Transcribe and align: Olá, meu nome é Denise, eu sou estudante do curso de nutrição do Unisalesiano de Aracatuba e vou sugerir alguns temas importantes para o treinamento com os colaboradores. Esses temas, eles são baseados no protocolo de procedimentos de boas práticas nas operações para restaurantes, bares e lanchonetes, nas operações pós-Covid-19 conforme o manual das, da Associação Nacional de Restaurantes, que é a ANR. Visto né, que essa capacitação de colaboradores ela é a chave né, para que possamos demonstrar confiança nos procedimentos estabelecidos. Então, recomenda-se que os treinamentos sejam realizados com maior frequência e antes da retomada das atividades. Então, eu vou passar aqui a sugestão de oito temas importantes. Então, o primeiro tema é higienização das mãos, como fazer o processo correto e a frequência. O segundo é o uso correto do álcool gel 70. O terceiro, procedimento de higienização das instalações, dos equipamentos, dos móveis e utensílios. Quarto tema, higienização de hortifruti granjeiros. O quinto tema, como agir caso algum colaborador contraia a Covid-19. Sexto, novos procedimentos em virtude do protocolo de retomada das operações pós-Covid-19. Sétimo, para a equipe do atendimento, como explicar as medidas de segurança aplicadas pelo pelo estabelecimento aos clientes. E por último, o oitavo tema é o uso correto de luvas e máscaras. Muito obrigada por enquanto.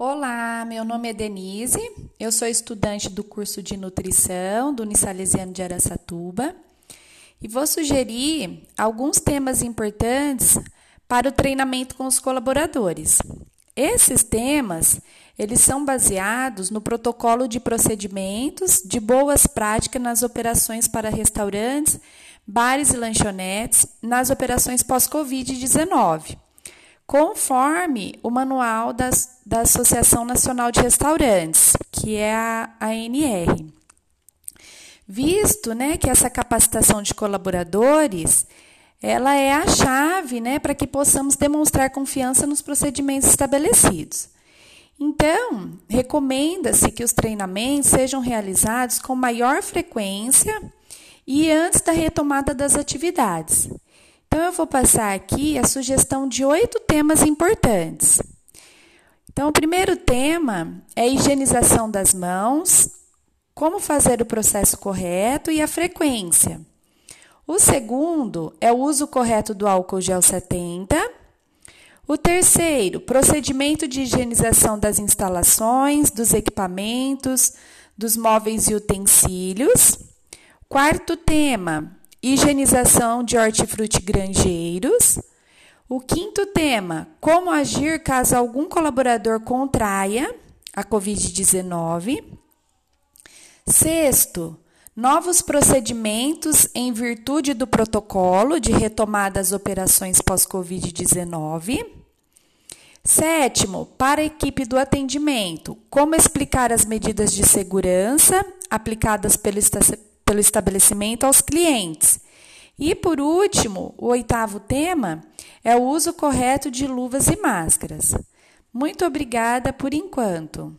Olá, 0.00 0.64
meu 0.64 0.84
nome 0.84 1.08
é 1.08 1.12
Denise, 1.12 1.80
eu 2.20 2.30
sou 2.30 2.46
estudante 2.46 3.10
do 3.10 3.24
curso 3.24 3.60
de 3.60 3.76
nutrição 3.76 4.72
do 4.72 4.84
Unisalesiano 4.84 5.52
de 5.52 5.60
Aracatuba 5.60 6.54
e 7.42 7.48
vou 7.48 7.66
sugerir 7.66 8.62
alguns 8.78 9.18
temas 9.18 9.60
importantes 9.60 10.56
para 11.08 11.28
o 11.28 11.32
treinamento 11.32 11.96
com 11.96 12.06
os 12.06 12.20
colaboradores. 12.20 13.18
Esses 13.74 14.22
temas, 14.22 15.00
eles 15.36 15.60
são 15.62 15.84
baseados 15.84 16.70
no 16.70 16.80
protocolo 16.80 17.48
de 17.48 17.58
procedimentos 17.58 18.80
de 18.84 19.00
boas 19.00 19.48
práticas 19.48 20.00
nas 20.00 20.22
operações 20.22 20.86
para 20.86 21.10
restaurantes, 21.10 21.98
bares 22.46 22.90
e 22.90 22.96
lanchonetes, 22.96 23.84
nas 24.00 24.30
operações 24.30 24.80
pós-Covid-19 24.80 26.38
conforme 27.08 28.18
o 28.22 28.28
manual 28.30 28.92
das, 28.92 29.40
da 29.44 29.62
Associação 29.62 30.26
Nacional 30.26 30.70
de 30.70 30.80
Restaurantes, 30.80 31.72
que 31.90 32.16
é 32.16 32.34
a 32.34 32.70
ANR. 32.78 33.64
Visto 35.08 35.72
né, 35.72 35.96
que 35.96 36.10
essa 36.10 36.28
capacitação 36.28 37.00
de 37.00 37.14
colaboradores 37.14 38.46
ela 39.00 39.34
é 39.34 39.52
a 39.52 39.66
chave 39.66 40.38
né, 40.38 40.58
para 40.58 40.74
que 40.74 40.86
possamos 40.86 41.34
demonstrar 41.34 41.88
confiança 41.88 42.46
nos 42.46 42.60
procedimentos 42.60 43.30
estabelecidos. 43.30 44.28
Então, 45.00 45.78
recomenda-se 45.88 46.90
que 46.90 47.04
os 47.04 47.14
treinamentos 47.14 47.88
sejam 47.88 48.20
realizados 48.20 48.98
com 48.98 49.14
maior 49.14 49.62
frequência 49.62 50.60
e 51.26 51.50
antes 51.50 51.80
da 51.80 51.92
retomada 51.92 52.52
das 52.52 52.76
atividades. 52.76 53.70
Então, 54.28 54.44
eu 54.44 54.52
vou 54.52 54.66
passar 54.66 55.14
aqui 55.14 55.58
a 55.58 55.66
sugestão 55.66 56.28
de 56.28 56.44
oito 56.44 56.78
temas 56.80 57.22
importantes. 57.22 58.20
Então, 59.28 59.48
o 59.48 59.52
primeiro 59.52 59.96
tema 59.96 60.82
é 60.94 61.08
higienização 61.08 61.90
das 61.90 62.12
mãos, 62.12 62.90
como 63.54 63.80
fazer 63.80 64.20
o 64.20 64.26
processo 64.26 64.76
correto 64.78 65.50
e 65.50 65.60
a 65.60 65.66
frequência. 65.66 66.60
O 67.46 67.58
segundo 67.58 68.54
é 68.60 68.70
o 68.70 68.76
uso 68.76 69.08
correto 69.08 69.54
do 69.54 69.66
álcool 69.66 70.02
gel 70.02 70.20
70. 70.20 70.94
O 72.06 72.18
terceiro, 72.18 73.00
procedimento 73.00 73.88
de 73.88 74.02
higienização 74.02 74.78
das 74.78 74.98
instalações, 74.98 76.10
dos 76.10 76.34
equipamentos, 76.34 77.54
dos 77.96 78.16
móveis 78.16 78.68
e 78.68 78.74
utensílios. 78.74 79.98
Quarto 80.68 81.16
tema, 81.16 81.97
higienização 82.22 83.22
de 83.22 83.36
hortifruti 83.36 84.00
granjeiros. 84.00 85.18
O 85.88 86.00
quinto 86.00 86.46
tema, 86.46 87.08
como 87.20 87.50
agir 87.50 88.02
caso 88.02 88.36
algum 88.36 88.68
colaborador 88.68 89.40
contraia 89.40 90.34
a 90.74 90.84
Covid-19. 90.84 92.22
Sexto, 93.66 94.56
novos 94.94 95.40
procedimentos 95.40 96.68
em 96.74 96.92
virtude 96.92 97.54
do 97.54 97.66
protocolo 97.66 98.60
de 98.60 98.72
retomada 98.72 99.40
das 99.40 99.52
operações 99.52 100.20
pós-Covid-19. 100.20 101.86
Sétimo, 103.04 103.86
para 103.96 104.20
a 104.20 104.24
equipe 104.24 104.64
do 104.64 104.76
atendimento, 104.76 105.78
como 105.88 106.14
explicar 106.14 106.72
as 106.72 106.84
medidas 106.84 107.32
de 107.32 107.46
segurança 107.46 108.44
aplicadas 108.68 109.36
pelo 109.36 109.58
pelo 110.28 110.40
estabelecimento 110.40 111.24
aos 111.24 111.40
clientes. 111.40 112.20
E 112.78 112.94
por 112.94 113.18
último, 113.18 113.94
o 113.96 114.08
oitavo 114.08 114.60
tema 114.60 115.24
é 115.64 115.74
o 115.74 115.82
uso 115.82 116.12
correto 116.12 116.70
de 116.70 116.86
luvas 116.86 117.28
e 117.28 117.40
máscaras. 117.40 118.14
Muito 118.70 119.06
obrigada 119.06 119.72
por 119.72 119.94
enquanto. 119.94 120.76